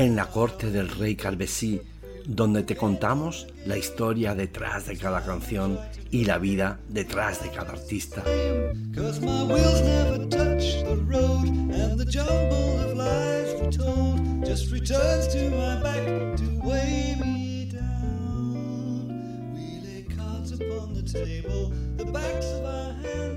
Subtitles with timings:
[0.00, 1.78] en la corte del rey Carvesí,
[2.24, 5.78] donde te contamos la historia detrás de cada canción
[6.10, 8.24] y la vida detrás de cada artista.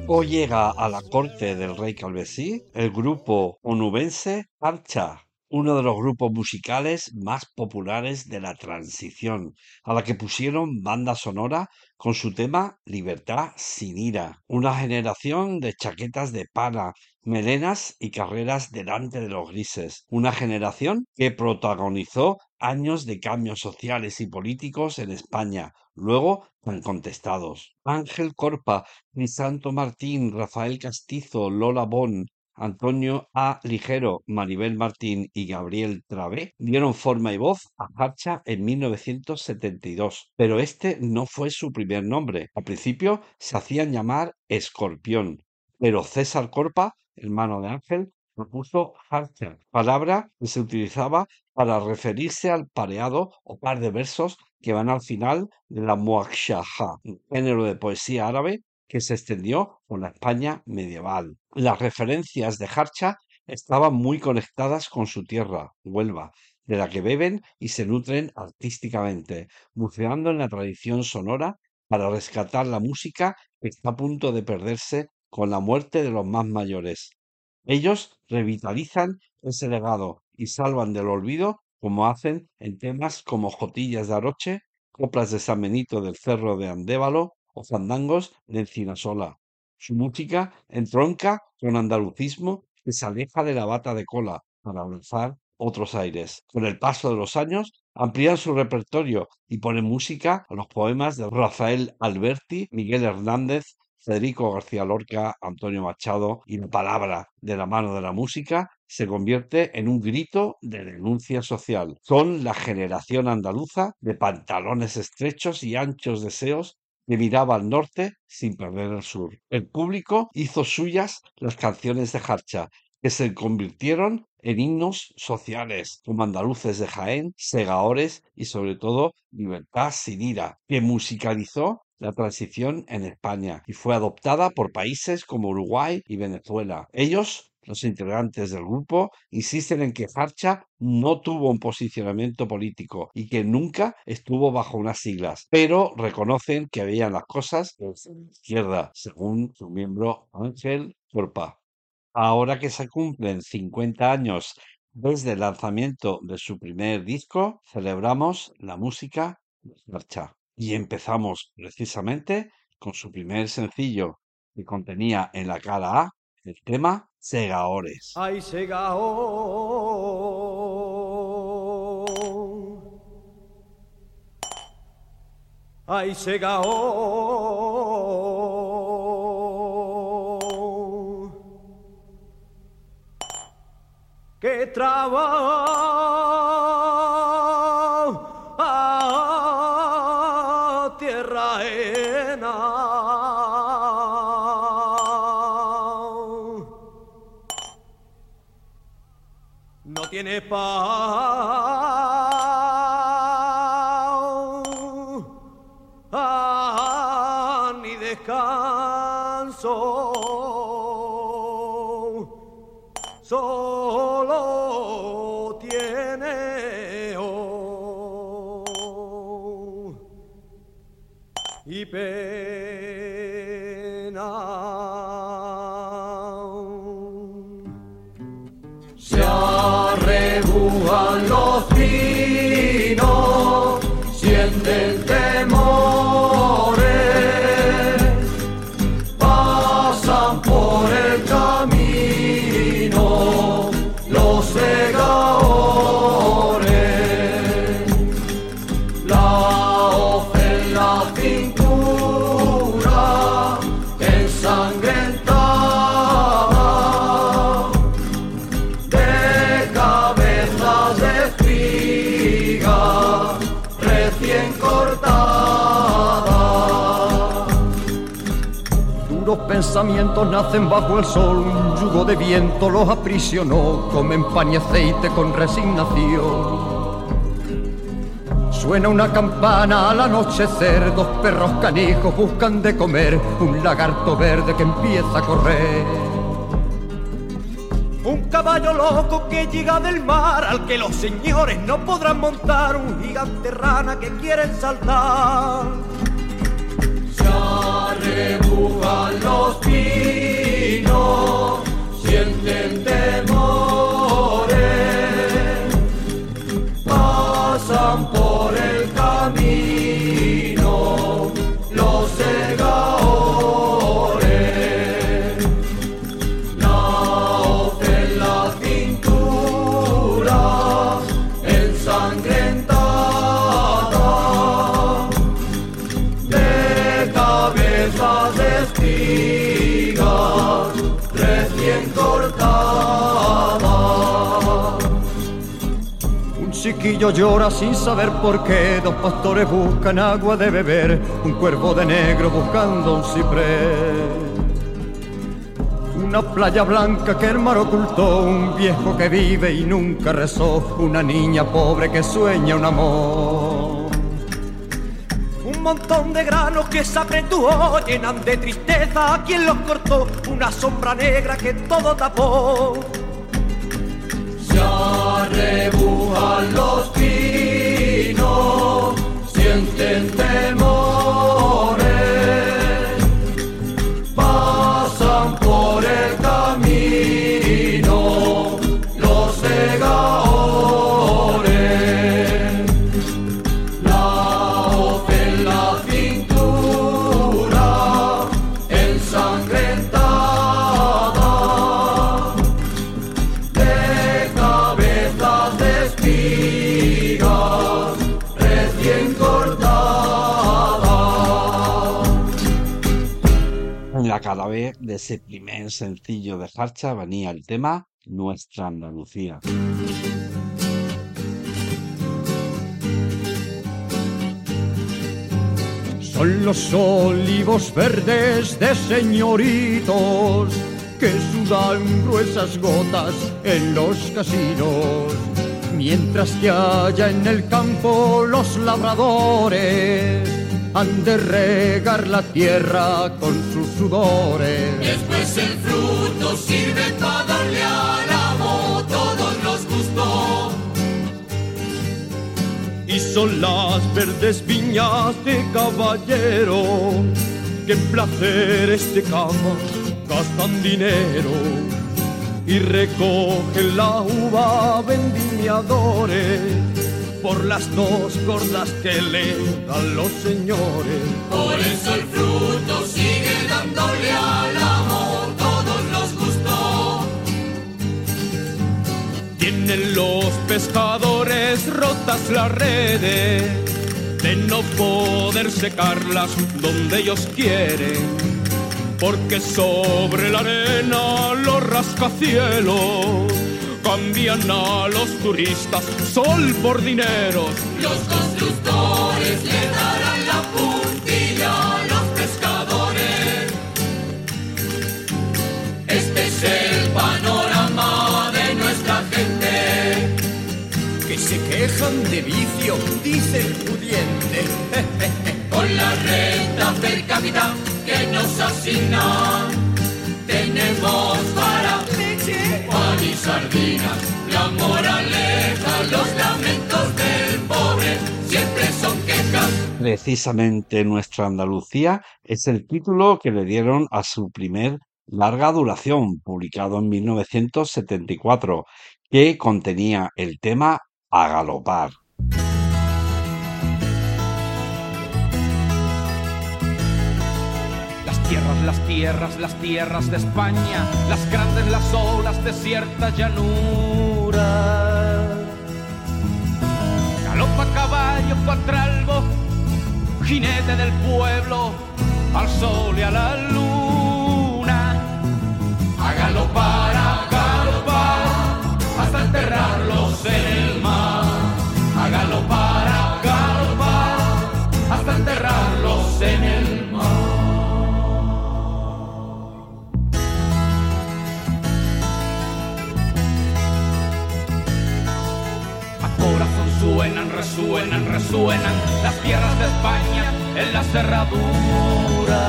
[0.08, 5.96] Hoy llega a la corte del rey Calvesí el grupo onubense Archa, uno de los
[5.96, 9.54] grupos musicales más populares de la transición,
[9.84, 14.42] a la que pusieron banda sonora con su tema Libertad sin ira.
[14.48, 20.06] Una generación de chaquetas de pana, melenas y carreras delante de los grises.
[20.10, 27.76] Una generación que protagonizó años de cambios sociales y políticos en España, luego tan contestados.
[27.84, 28.86] Ángel Corpa,
[29.28, 32.26] Santo Martín, Rafael Castizo, Lola Bon,
[32.56, 33.60] Antonio A.
[33.64, 40.60] Ligero, Maribel Martín y Gabriel Travé dieron forma y voz a Harcha en 1972, pero
[40.60, 42.50] este no fue su primer nombre.
[42.54, 45.44] Al principio se hacían llamar Escorpión,
[45.80, 52.68] pero César Corpa, hermano de Ángel, propuso Harcha, palabra que se utilizaba para referirse al
[52.68, 56.98] pareado o par de versos que van al final de la muakshaha,
[57.30, 58.62] género de poesía árabe
[58.94, 61.36] que se extendió por la España medieval.
[61.56, 66.32] Las referencias de Harcha estaban muy conectadas con su tierra, Huelva,
[66.66, 71.56] de la que beben y se nutren artísticamente, buceando en la tradición sonora
[71.88, 76.28] para rescatar la música que está a punto de perderse con la muerte de los
[76.28, 77.10] más mayores.
[77.66, 84.14] Ellos revitalizan ese legado y salvan del olvido como hacen en temas como Jotillas de
[84.14, 84.60] Aroche,
[84.92, 89.38] Coplas de San Benito del Cerro de Andévalo o fandangos de Encinasola.
[89.78, 95.36] Su música entronca con andalucismo que se aleja de la bata de cola para lanzar
[95.58, 96.44] otros aires.
[96.48, 101.18] Con el paso de los años, amplían su repertorio y ponen música a los poemas
[101.18, 103.64] de Rafael Alberti, Miguel Hernández,
[104.00, 109.08] Federico García Lorca, Antonio Machado y la palabra de la mano de la música se
[109.08, 111.98] convierte en un grito de denuncia social.
[112.02, 116.78] Son la generación andaluza de pantalones estrechos y anchos deseos
[117.08, 119.38] que miraba al norte sin perder el sur.
[119.50, 122.70] El público hizo suyas las canciones de Harcha,
[123.02, 129.92] que se convirtieron en himnos sociales, como andaluces de Jaén, segaores y sobre todo Libertad
[129.94, 136.02] sin ira, que musicalizó la transición en España y fue adoptada por países como Uruguay
[136.06, 136.88] y Venezuela.
[136.92, 143.28] Ellos los integrantes del grupo insisten en que Farcha no tuvo un posicionamiento político y
[143.28, 148.92] que nunca estuvo bajo unas siglas, pero reconocen que veían las cosas de la izquierda,
[148.94, 151.60] según su miembro Ángel Corpa.
[152.14, 154.54] Ahora que se cumplen 50 años
[154.92, 160.36] desde el lanzamiento de su primer disco, celebramos la música de Farcha.
[160.56, 164.20] Y empezamos precisamente con su primer sencillo
[164.54, 166.12] que contenía en la cara A
[166.44, 168.14] el tema Segaores.
[168.16, 168.84] Ay, Segaor.
[175.88, 176.64] Ay, Segaor.
[184.40, 186.43] Que trabajo
[200.54, 200.86] tiene
[206.12, 209.74] paz ni descanso.
[213.24, 214.38] Solo
[215.60, 218.64] tiene oh,
[221.66, 221.86] y
[231.28, 233.00] los pinos,
[234.16, 235.33] sienten temores,
[269.64, 275.08] pensamientos nacen bajo el sol, un yugo de viento los aprisionó, comen pan y aceite
[275.16, 276.74] con resignación.
[278.52, 284.64] Suena una campana al anochecer, dos perros canijos buscan de comer, un lagarto verde que
[284.64, 285.86] empieza a correr.
[288.04, 293.02] Un caballo loco que llega del mar, al que los señores no podrán montar, un
[293.02, 295.93] gigante rana que quieren saltar.
[298.24, 300.90] Se arrebujan los pinos,
[302.02, 303.73] sienten temores,
[336.94, 341.88] Chiquillo llora sin saber por qué, dos pastores buscan agua de beber, un cuervo de
[341.88, 343.98] negro buscando un ciprés.
[345.96, 351.02] Una playa blanca que el mar ocultó, un viejo que vive y nunca rezó, una
[351.02, 353.90] niña pobre que sueña un amor.
[355.46, 360.52] Un montón de granos que se apretujó, llenan de tristeza a quien los cortó, una
[360.52, 362.78] sombra negra que todo tapó.
[364.48, 366.83] Se arrebujan los
[367.24, 368.96] pinos,
[369.34, 370.93] sienten temores,
[404.08, 409.40] la cara B de ese primer sencillo de Harcha venía el tema Nuestra Andalucía.
[416.02, 420.54] Son los olivos verdes de señoritos
[421.00, 423.14] que sudan gruesas gotas
[423.44, 425.14] en los casinos,
[425.76, 430.43] mientras que allá en el campo los labradores
[430.74, 434.80] han de regar la tierra con sus sudores.
[434.80, 440.54] Después el fruto sirve para darle al amo todos los gustos.
[442.88, 446.64] Y son las verdes viñas de caballero
[447.66, 449.56] que en placeres de cama
[450.10, 451.32] gastan dinero
[452.46, 456.83] y recogen la uva vendimiadores
[457.24, 459.34] por las dos gordas que le
[459.66, 461.02] dan los señores.
[461.30, 467.06] Por eso el fruto sigue dándole al amo todos los gustos.
[469.40, 473.44] Tienen los pescadores rotas las redes
[474.22, 476.30] de no poder secarlas
[476.62, 478.06] donde ellos quieren.
[479.00, 483.32] Porque sobre la arena los rascacielos
[483.84, 487.46] cambian a los turistas sol por dinero.
[487.82, 493.54] Los constructores le darán la puntilla a los pescadores.
[495.88, 500.16] Este es el panorama de nuestra gente.
[501.08, 502.76] Que se quejan de vicio,
[520.04, 526.80] Precisamente Nuestra Andalucía es el título que le dieron a su primer larga duración, publicado
[526.80, 528.66] en 1974,
[529.10, 530.80] que contenía el tema
[531.10, 531.92] A galopar.
[538.06, 544.44] Las tierras, las tierras, las tierras de España, las grandes, las olas de cierta llanura.
[547.24, 549.43] Galopa caballo cuatralbo,
[550.26, 551.72] jinete del pueblo,
[552.34, 554.96] al sol y a la luna.
[556.00, 556.93] A galopar,
[576.84, 577.30] suenan,
[578.06, 578.74] resuenan
[579.04, 582.44] las tierras de España en la cerradura.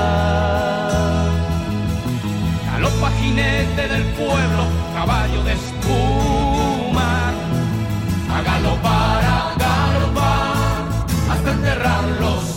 [2.73, 4.65] Galopa jinete del pueblo,
[4.95, 7.33] caballo de espuma,
[8.37, 10.85] a galopar, a galopar,
[11.31, 12.54] hasta enterrarlos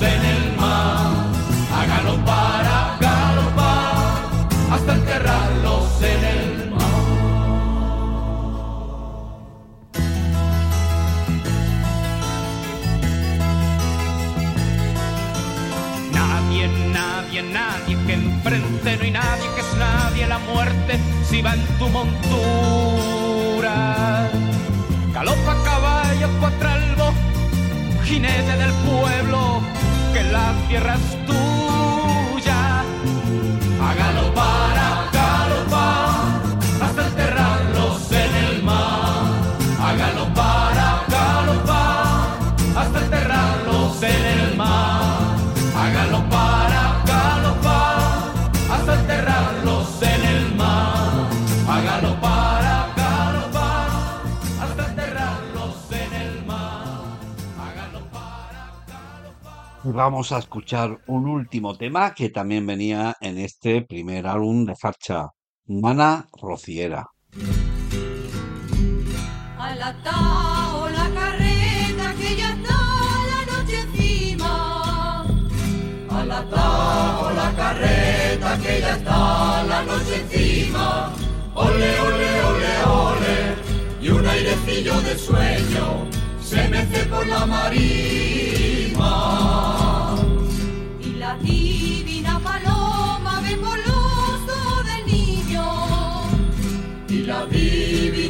[18.50, 21.00] que enfrente no hay nadie que es nadie la muerte
[21.30, 23.74] si va en tu montura.
[25.14, 27.14] Galopa caballo cuatralbo,
[28.06, 29.62] jinete del pueblo,
[30.14, 32.84] que la tierra es tuya.
[33.82, 34.57] A galopar,
[59.94, 65.30] Vamos a escuchar un último tema que también venía en este primer álbum de Farcha,
[65.68, 67.08] Nana Rociera.
[69.58, 72.76] Al atao la carreta que ya está
[73.32, 75.26] la noche encima.
[76.10, 81.14] Al atao la carreta que ya está la noche encima.
[81.56, 83.56] Ole, ole, ole, ole.
[84.02, 86.08] Y un airecillo de sueño
[86.42, 88.58] se mece por la marima.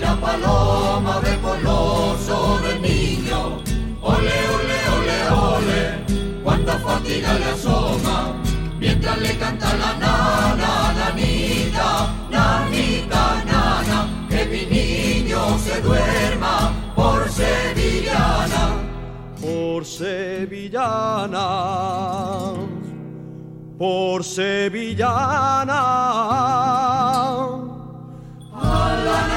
[0.08, 1.22] Divina paloma
[1.64, 3.62] los ojos del niño.
[4.02, 5.82] Ole, ole, ole, ole.
[6.44, 8.34] Cuánta fatiga le asoma
[8.80, 14.28] mientras le canta la nana, nanita, nanita, nana.
[14.30, 18.76] Que mi niño se duerma por sevillana.
[19.42, 21.48] por sevillana,
[23.78, 25.84] por sevillana.
[28.98, 29.37] De la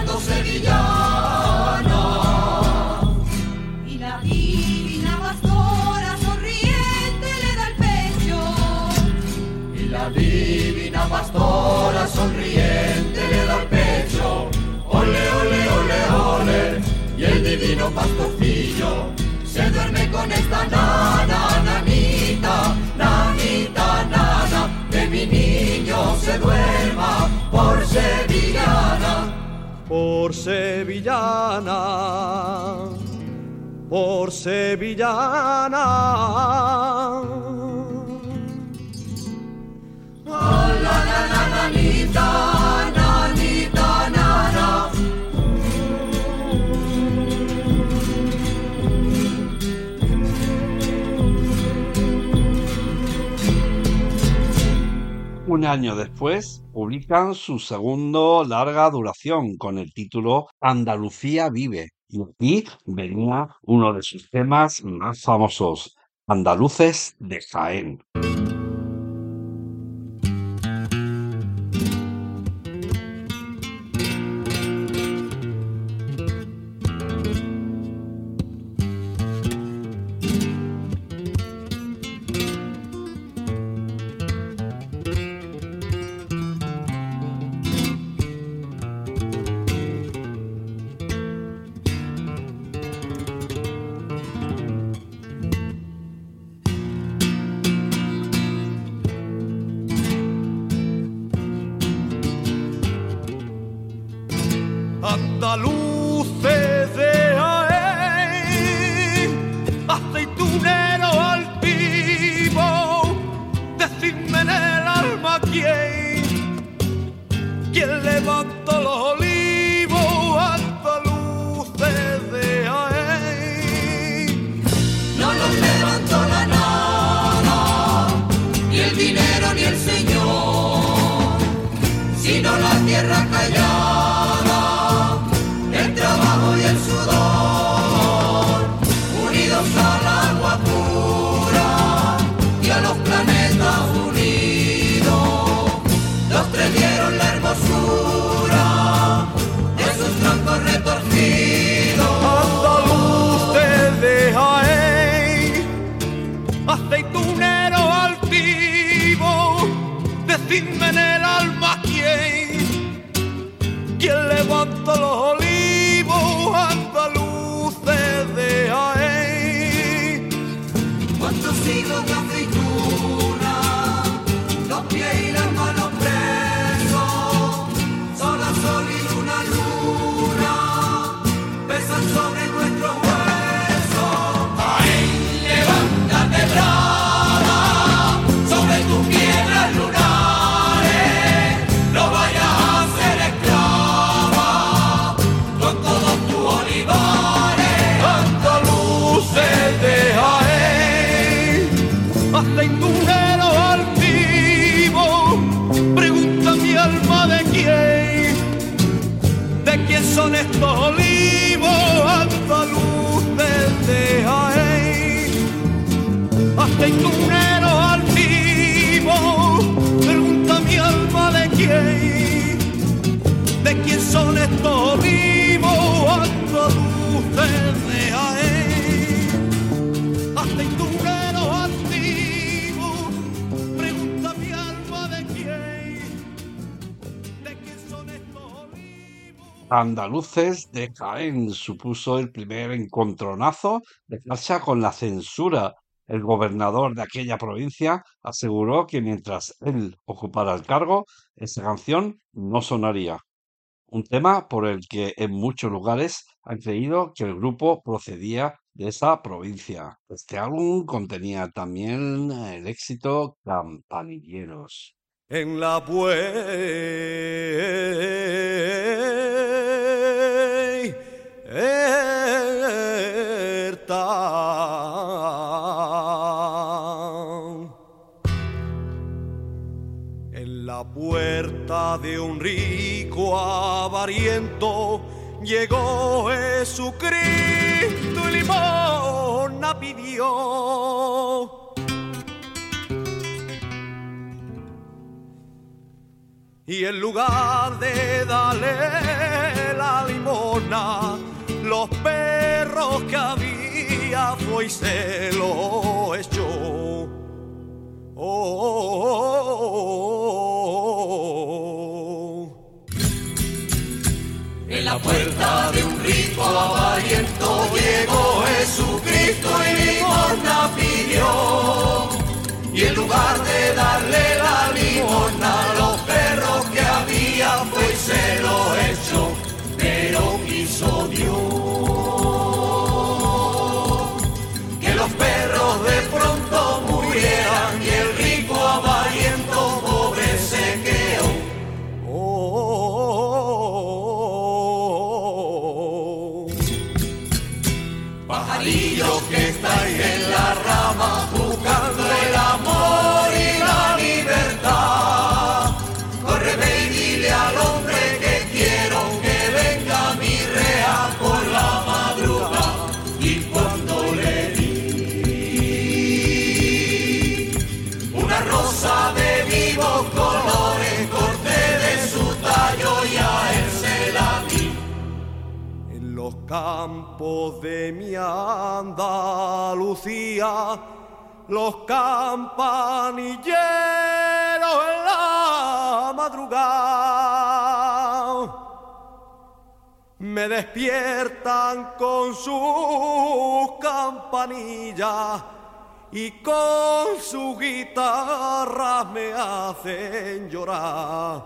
[27.49, 29.41] por sevillana.
[29.91, 31.77] por sevillana,
[33.89, 35.85] por sevillana.
[40.25, 42.27] Hola, nana, nanita,
[42.85, 42.90] nanita,
[55.51, 61.89] Un año después publican su segundo larga duración con el título Andalucía vive.
[62.07, 68.01] Y aquí venía uno de sus temas más famosos, Andaluces de Jaén.
[171.63, 173.55] siglo da de fritura,
[174.67, 175.30] doppia
[239.73, 245.73] Andaluces de Jaén supuso el primer encontronazo de Thatcher con la censura.
[246.07, 251.05] El gobernador de aquella provincia aseguró que mientras él ocupara el cargo,
[251.37, 253.17] esa canción no sonaría.
[253.87, 258.89] Un tema por el que en muchos lugares han creído que el grupo procedía de
[258.89, 259.97] esa provincia.
[260.09, 264.97] Este álbum contenía también el éxito Campanilleros.
[265.29, 266.41] en la puerta.
[281.97, 285.01] De un rico avariento
[285.43, 287.17] llegó Jesucristo
[288.29, 291.51] y limosna pidió.
[296.65, 301.17] Y en lugar de darle la limona,
[301.63, 306.47] los perros que había fue y se lo echó.
[308.15, 310.50] Oh, oh,
[315.03, 322.09] puerta de un rico avariento llegó Jesucristo y limosna pidió.
[322.73, 325.90] Y en lugar de darle la limosna, los
[348.61, 355.71] Que estáis en la rama buscando el amor y la libertad.
[356.23, 356.53] Corre
[356.85, 362.85] y dile al hombre que quiero que venga mi rea por la madrugada.
[363.19, 364.71] Y cuando le di
[368.13, 374.65] una rosa de vivos colores, corté de su tallo y a él se la di.
[375.95, 379.05] En los campos de mi Andalucía,
[381.49, 383.45] los campanilleros
[384.89, 387.21] en la madrugada
[390.17, 395.43] me despiertan con sus campanillas
[396.11, 401.43] y con sus guitarras me hacen llorar.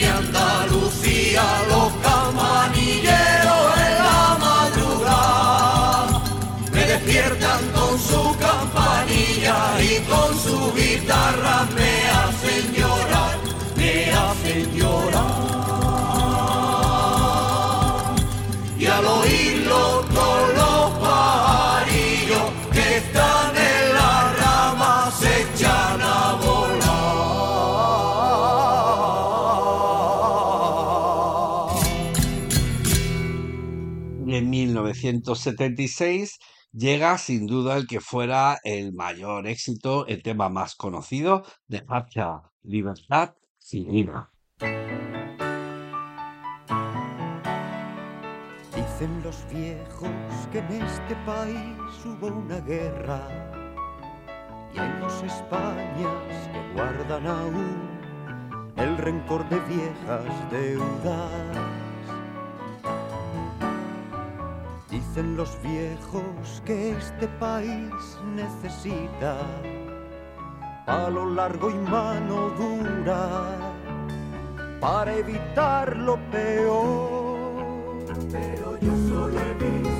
[0.00, 6.22] Mi Andalucía, los campanilleros en la madrugada.
[6.72, 10.89] Me despiertan con su campanilla y con su guitarra
[35.16, 36.38] 1976
[36.72, 42.42] llega sin duda el que fuera el mayor éxito, el tema más conocido de Hacha,
[42.62, 44.30] Libertad sin ira.
[48.74, 50.10] Dicen los viejos
[50.52, 53.26] que en este país hubo una guerra
[54.74, 58.00] y hay dos Españas que guardan aún
[58.76, 61.89] el rencor de viejas deudas.
[64.90, 67.92] Dicen los viejos que este país
[68.34, 69.36] necesita
[70.84, 73.56] palo largo y mano dura
[74.80, 78.04] para evitar lo peor.
[78.32, 79.99] Pero yo solo he visto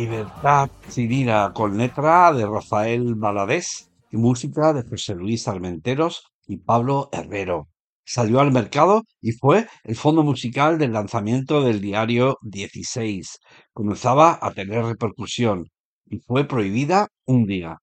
[0.00, 6.56] Libertad sin ira con letra de Rafael Valadés y música de José Luis Armenteros y
[6.56, 7.68] Pablo Herrero.
[8.02, 13.40] Salió al mercado y fue el fondo musical del lanzamiento del diario 16.
[13.74, 15.66] Comenzaba a tener repercusión
[16.06, 17.76] y fue prohibida un día.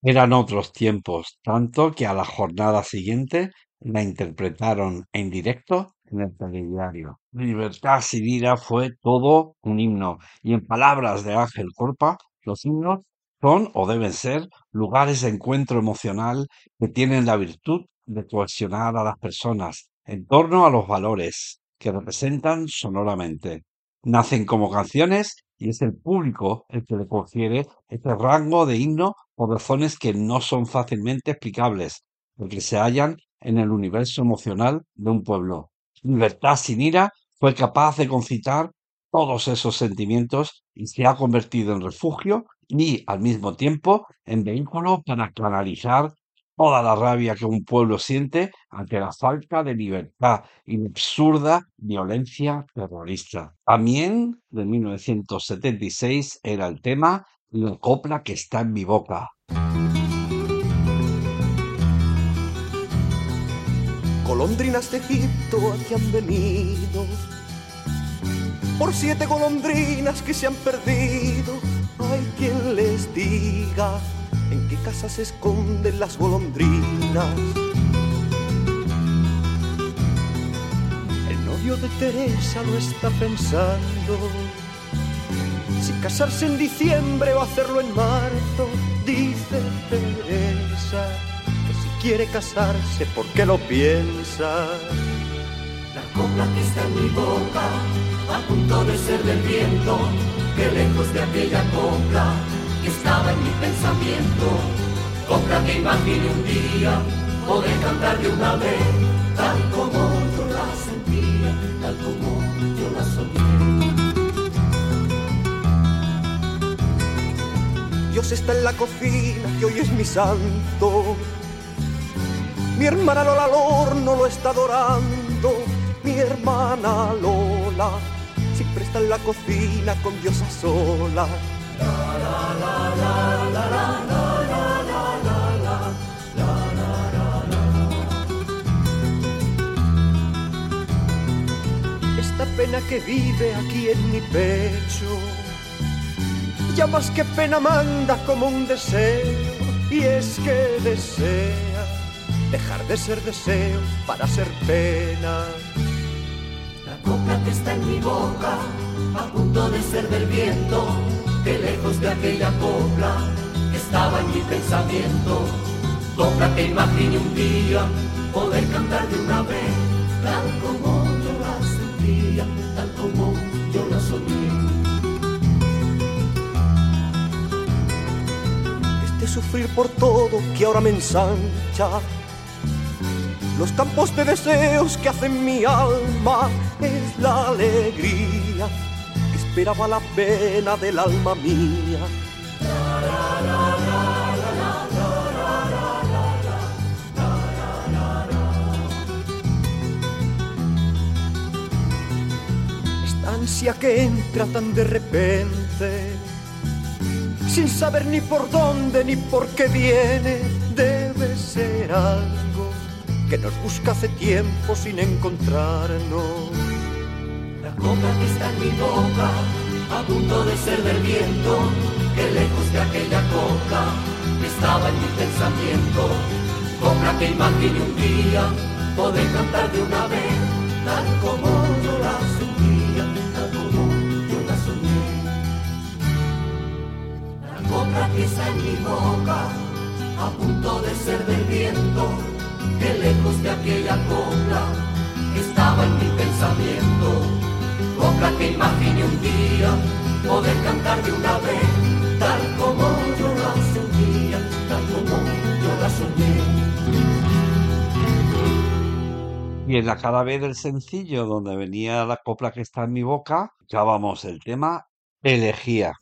[0.00, 6.36] Eran otros tiempos, tanto que a la jornada siguiente la interpretaron en directo en el
[6.36, 7.20] telediario.
[7.32, 13.04] Libertad sin ira fue todo un himno, y en palabras de Ángel Corpa, los himnos
[13.40, 16.46] son o deben ser lugares de encuentro emocional
[16.78, 21.92] que tienen la virtud de cohesionar a las personas en torno a los valores que
[21.92, 23.64] representan sonoramente.
[24.02, 29.14] Nacen como canciones y es el público el que le confiere ese rango de himno
[29.34, 32.04] por razones que no son fácilmente explicables,
[32.36, 35.70] porque se hallan en el universo emocional de un pueblo.
[36.04, 38.70] Libertad sin ira fue capaz de concitar
[39.10, 45.02] todos esos sentimientos y se ha convertido en refugio y al mismo tiempo en vehículo
[45.02, 46.12] para canalizar
[46.56, 52.66] toda la rabia que un pueblo siente ante la falta de libertad y absurda violencia
[52.74, 53.54] terrorista.
[53.64, 59.30] También de 1976 era el tema La copla que está en mi boca.
[64.24, 67.06] Golondrinas de Egipto aquí han venido.
[68.78, 71.58] Por siete golondrinas que se han perdido.
[71.98, 74.00] Hay quien les diga
[74.50, 77.38] en qué casa se esconden las golondrinas.
[81.28, 84.18] El novio de Teresa lo está pensando.
[85.82, 88.68] Si casarse en diciembre o hacerlo en marzo,
[89.04, 89.60] dice
[89.90, 91.33] Teresa
[92.04, 94.68] quiere casarse, ¿por qué lo piensa?
[95.94, 97.64] La copla que está en mi boca,
[98.30, 99.98] a punto de ser del viento,
[100.54, 102.26] que lejos de aquella copla
[102.82, 104.46] que estaba en mi pensamiento,
[105.26, 107.00] copla que imaginé un día
[107.46, 108.84] poder cantar de una vez,
[109.34, 110.00] tal como
[110.36, 112.42] yo la sentía, tal como
[112.78, 113.54] yo la soñé.
[118.12, 121.16] Dios está en la cocina y hoy es mi santo.
[122.78, 125.64] Mi hermana Lola al horno lo está adorando.
[126.02, 127.90] Mi hermana Lola
[128.56, 131.26] siempre está en la cocina con Dios a sola.
[142.18, 145.18] Esta pena que vive aquí en mi pecho
[146.76, 149.22] ya más que pena manda como un deseo
[149.90, 151.73] y es que desea
[152.54, 155.34] dejar de ser deseo para ser pena.
[156.86, 158.52] La copla que está en mi boca,
[159.22, 160.86] a punto de ser del viento,
[161.42, 163.12] que lejos de aquella copla
[163.72, 165.34] que estaba en mi pensamiento,
[166.14, 167.82] copla que imaginé un día
[168.32, 169.74] poder cantar de una vez,
[170.22, 170.90] tal como
[171.24, 172.44] yo la sentía,
[172.76, 173.34] tal como
[173.74, 174.46] yo la soñé.
[179.06, 181.88] Este sufrir por todo que ahora me ensancha.
[183.58, 188.66] Los campos de deseos que hacen mi alma es la alegría
[189.30, 192.00] que esperaba la pena del alma mía.
[203.04, 206.24] Esta ansia que entra tan de repente
[207.48, 210.40] sin saber ni por dónde ni por qué viene,
[210.74, 212.43] debe ser algo
[213.28, 216.50] que nos busca hace tiempo sin encontrarnos.
[217.62, 219.30] La copla que está en mi boca,
[219.90, 221.58] a punto de ser del viento,
[222.14, 223.84] que lejos de aquella coca
[224.40, 226.08] que estaba en mi pensamiento,
[226.80, 228.48] copla que imaginé un día
[228.96, 230.34] poder cantar de una vez,
[230.84, 231.48] tal como
[231.84, 233.88] yo la sentía, tal como
[234.28, 235.02] yo la soñé.
[237.48, 239.48] La copla que está en mi boca,
[240.18, 242.33] a punto de ser del viento,
[242.78, 244.62] que lejos de aquella copla
[245.36, 247.08] estaba en mi pensamiento,
[247.98, 249.70] copla que imaginé un día
[250.26, 252.84] poder cantar de una vez, tal como
[253.18, 255.16] yo la sentía, tal como
[255.62, 256.34] yo la soñé.
[259.66, 263.02] Y en la cara B del sencillo, donde venía la copla que está en mi
[263.02, 264.88] boca, acabamos el tema
[265.22, 265.94] Elegía.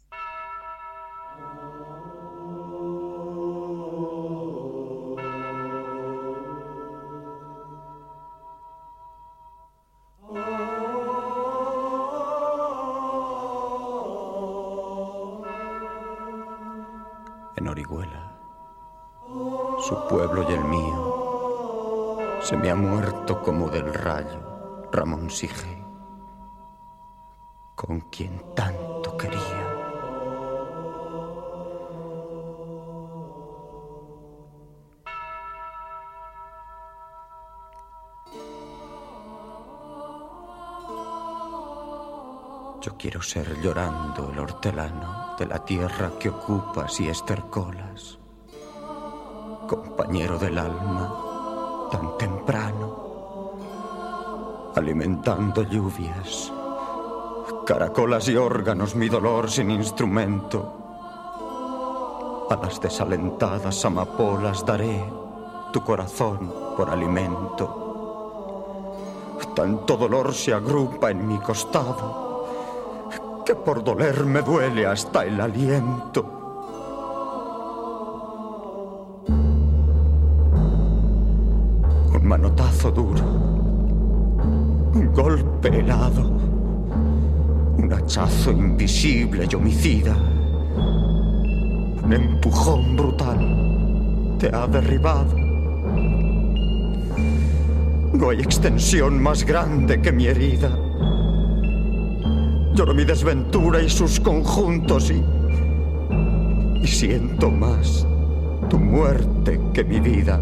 [19.80, 25.84] Su pueblo y el mío, se me ha muerto como del rayo Ramón Sige,
[27.74, 29.61] con quien tanto quería.
[43.02, 48.16] Quiero ser llorando el hortelano de la tierra que ocupas y estercolas,
[49.66, 53.54] compañero del alma tan temprano,
[54.76, 56.52] alimentando lluvias,
[57.66, 60.78] caracolas y órganos mi dolor sin instrumento.
[62.50, 65.04] A las desalentadas amapolas daré
[65.72, 67.80] tu corazón por alimento.
[69.56, 72.31] Tanto dolor se agrupa en mi costado
[73.54, 76.24] por doler me duele hasta el aliento.
[82.14, 83.24] Un manotazo duro,
[84.94, 86.28] un golpe helado,
[87.76, 90.16] un hachazo invisible y homicida.
[92.04, 95.36] Un empujón brutal te ha derribado.
[98.12, 100.70] No hay extensión más grande que mi herida.
[102.74, 105.22] Lloro mi desventura y sus conjuntos y.
[106.82, 108.06] y siento más
[108.70, 110.40] tu muerte que mi vida.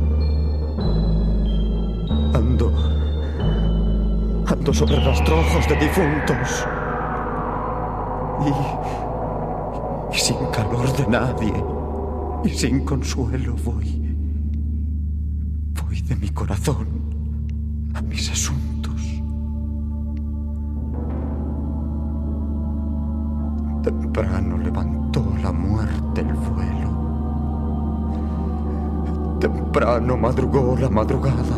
[2.33, 2.73] Ando.
[4.47, 6.67] ando sobre rastrojos de difuntos.
[8.47, 10.15] Y.
[10.15, 11.65] y sin calor de nadie.
[12.45, 14.15] Y sin consuelo voy.
[15.83, 16.87] voy de mi corazón
[17.93, 18.70] a mis asuntos.
[24.13, 26.91] Temprano levantó la muerte el vuelo.
[29.39, 31.57] Temprano madrugó la madrugada.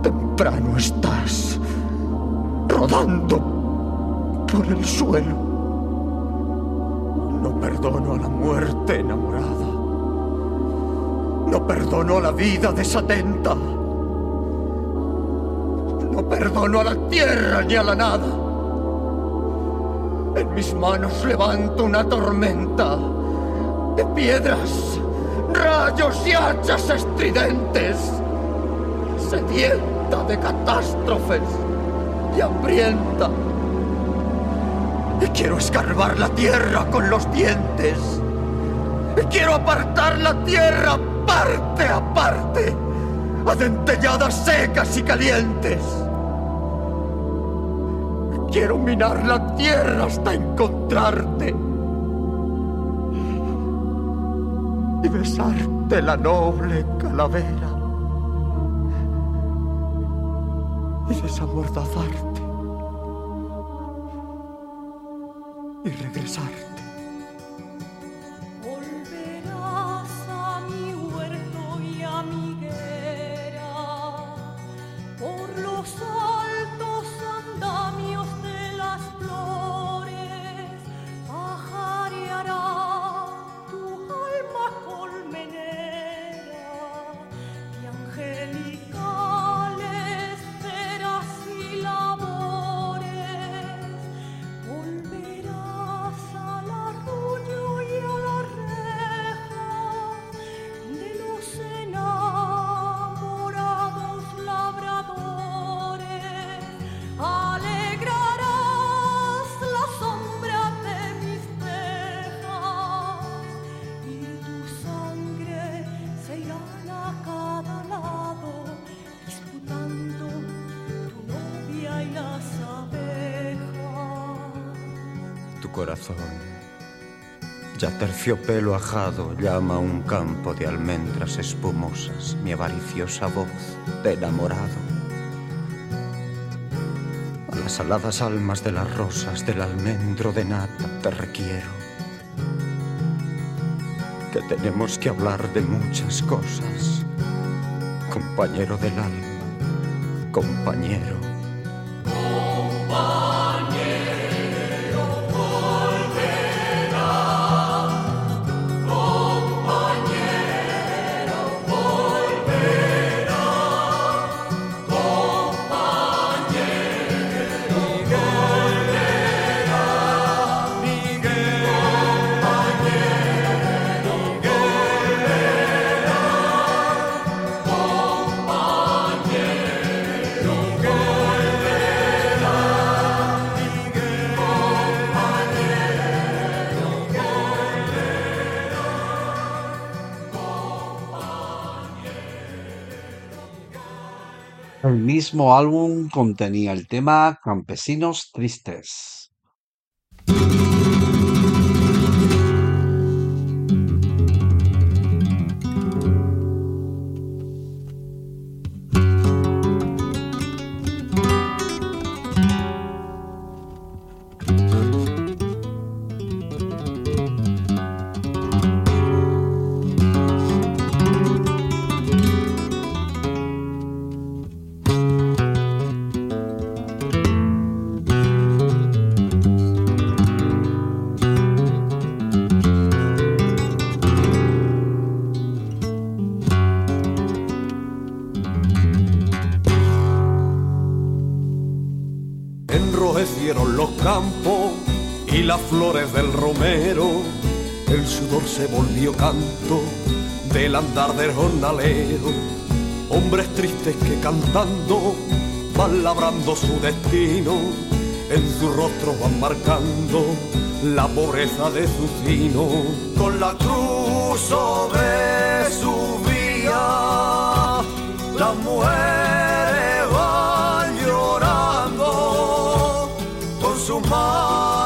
[0.00, 1.58] Temprano estás
[2.68, 5.34] rodando por el suelo.
[7.42, 9.66] No perdono a la muerte enamorada.
[11.50, 13.56] No perdono a la vida desatenta.
[16.12, 18.37] No perdono a la tierra ni a la nada.
[20.38, 22.96] En mis manos levanto una tormenta
[23.96, 25.00] de piedras,
[25.52, 27.96] rayos y hachas estridentes,
[29.28, 31.42] sedienta de catástrofes
[32.36, 33.30] y hambrienta.
[35.20, 37.98] Y quiero escarbar la tierra con los dientes.
[39.20, 42.76] Y quiero apartar la tierra parte a parte,
[43.44, 45.82] a dentelladas secas y calientes.
[48.50, 51.54] Quiero minar la tierra hasta encontrarte.
[55.04, 57.68] Y besarte la noble calavera.
[61.10, 62.42] Y desamordazarte.
[65.84, 66.77] Y regresarte.
[125.68, 126.16] Tu corazón,
[127.78, 134.78] ya terciopelo ajado, llama un campo de almendras espumosas mi avariciosa voz de enamorado.
[137.52, 141.68] A las aladas almas de las rosas del almendro de nata te requiero.
[144.32, 147.04] Que tenemos que hablar de muchas cosas,
[148.10, 151.27] compañero del alma, compañero.
[195.28, 199.30] Mismo álbum contenía el tema Campesinos Tristes.
[245.92, 247.22] Del romero
[247.90, 249.80] el sudor se volvió canto
[250.52, 252.30] del andar del jornalero.
[253.08, 255.14] Hombres tristes que cantando
[255.74, 257.54] van labrando su destino,
[258.28, 260.26] en su rostro van marcando
[260.84, 262.68] la pobreza de su sino.
[263.16, 267.80] Con la cruz sobre su vía,
[268.38, 272.10] las mujeres van llorando
[273.62, 274.77] con sus manos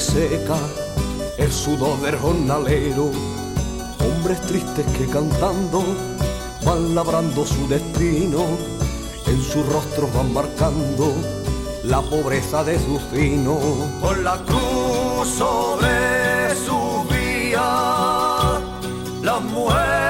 [0.00, 0.56] se seca
[1.38, 3.10] el sudor del jornalero.
[3.98, 5.82] Hombres tristes que cantando
[6.64, 8.44] van labrando su destino.
[9.26, 11.12] En su rostro van marcando
[11.82, 13.58] la pobreza de su fino.
[14.00, 18.60] Con la cruz sobre su vía,
[19.22, 20.07] las mujeres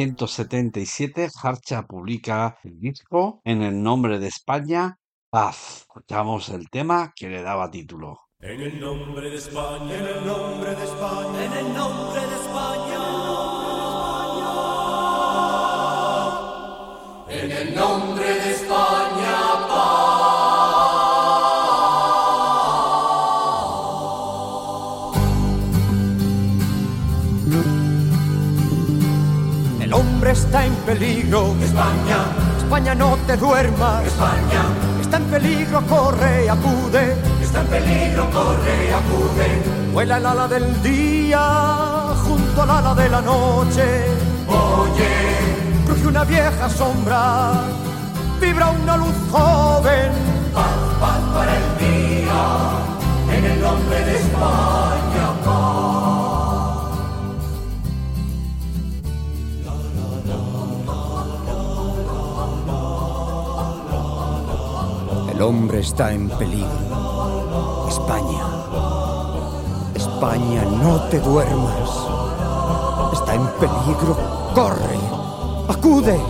[0.00, 4.96] 1977, Harcha publica el disco en el nombre de España,
[5.28, 5.80] Paz.
[5.82, 8.18] Escuchamos el tema que le daba título.
[8.40, 12.96] En el nombre de España, en el nombre de España, en el nombre de España.
[17.28, 19.00] En el nombre de España,
[29.90, 31.52] El hombre está en peligro.
[31.60, 32.18] España,
[32.58, 34.04] España, no te duermas.
[34.04, 34.62] España,
[35.00, 37.16] Está en peligro, corre, acude.
[37.42, 39.90] está en peligro, corre, acude.
[39.92, 44.04] Vuela el ala del día junto al ala de la noche.
[44.46, 45.10] Oye,
[45.86, 47.50] Cruje una vieja sombra,
[48.40, 50.12] vibra una luz joven.
[50.54, 52.42] paz, paz para el día.
[53.36, 55.26] En el nombre de España,
[65.40, 67.88] El hombre está en peligro.
[67.88, 68.44] España.
[69.94, 71.90] España, no te duermas.
[73.14, 74.18] Está en peligro.
[74.54, 74.98] Corre.
[75.66, 76.20] Acude.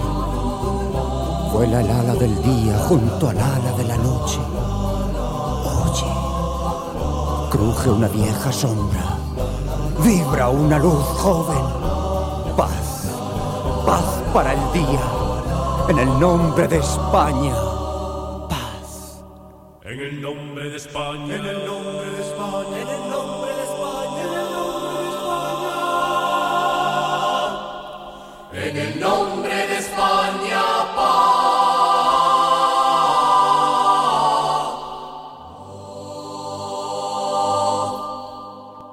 [1.52, 4.38] Vuela el ala del día junto al ala de la noche.
[5.82, 7.50] Oye.
[7.50, 9.18] Cruje una vieja sombra.
[10.04, 11.64] Vibra una luz joven.
[12.56, 13.08] Paz.
[13.84, 15.02] Paz para el día.
[15.88, 17.69] En el nombre de España
[20.10, 21.36] el nombre de España.
[21.36, 22.80] En el nombre de España.
[22.80, 24.26] En el nombre de España.
[28.52, 30.62] En el nombre de España,
[30.96, 31.30] paz.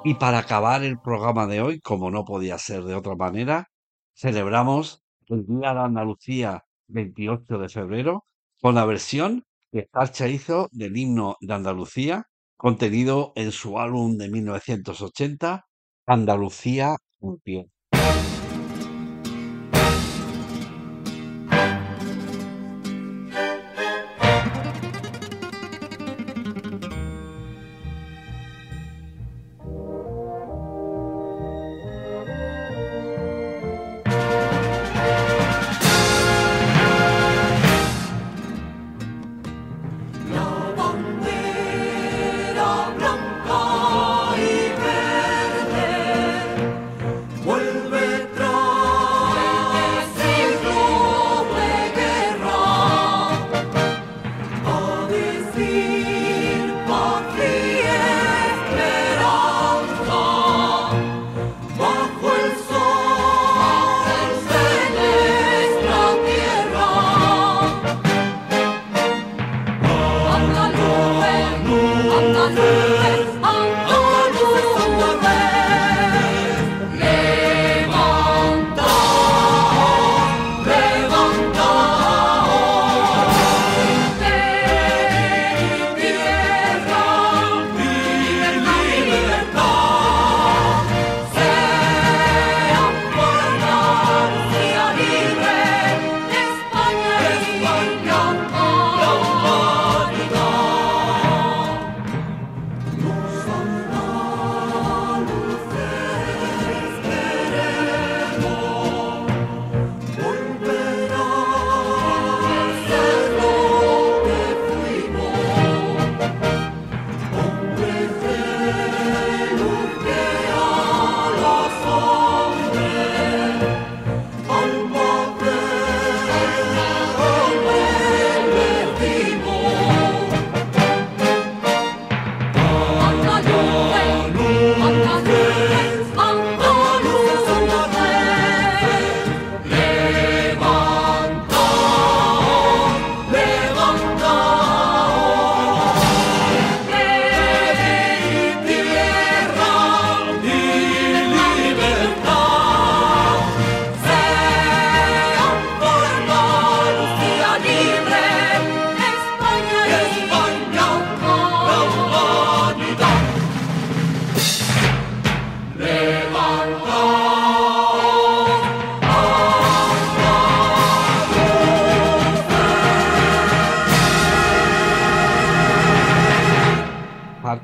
[0.04, 3.68] Y para acabar el programa de hoy, como no podía ser de otra manera,
[4.14, 8.24] celebramos el Día de Andalucía 28 de febrero
[8.60, 12.24] con la versión que Archa hizo del himno de Andalucía,
[12.56, 15.66] contenido en su álbum de 1980,
[16.06, 17.70] Andalucía en pie.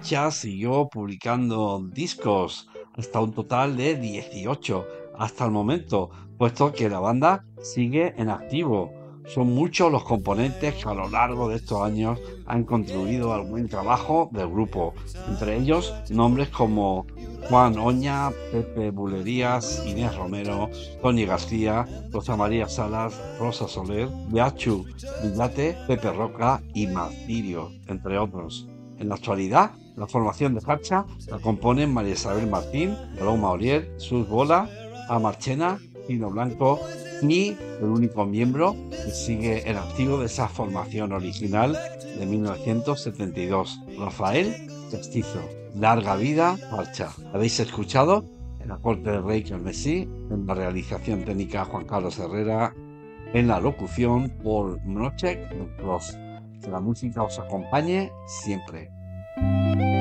[0.05, 4.87] Siguió publicando discos hasta un total de 18
[5.19, 8.93] hasta el momento, puesto que la banda sigue en activo.
[9.25, 13.67] Son muchos los componentes que a lo largo de estos años han contribuido al buen
[13.67, 14.93] trabajo del grupo,
[15.27, 17.07] entre ellos nombres como
[17.49, 20.69] Juan Oña, Pepe Bulerías, Inés Romero,
[21.01, 24.85] Tony García, Rosa María Salas, Rosa Soler, Beachu
[25.23, 28.69] Villate, Pepe Roca y Martirio, entre otros.
[28.99, 34.28] En la actualidad, la formación de Hacha la componen María Isabel Martín, Paloma Orier, Sus
[34.28, 34.68] Bola,
[35.09, 36.80] Amarchena, Pino Blanco
[37.22, 41.78] y el único miembro que sigue en activo de esa formación original
[42.18, 44.55] de 1972, Rafael
[44.90, 45.40] Castizo.
[45.74, 47.11] Larga vida, Hacha.
[47.32, 48.24] ¿Habéis escuchado?
[48.61, 52.72] En la corte del rey Messi, en la realización técnica Juan Carlos Herrera,
[53.34, 56.16] en la locución Paul Mrochek Cross.
[56.62, 58.88] Que la música os acompañe siempre.
[59.37, 59.93] Música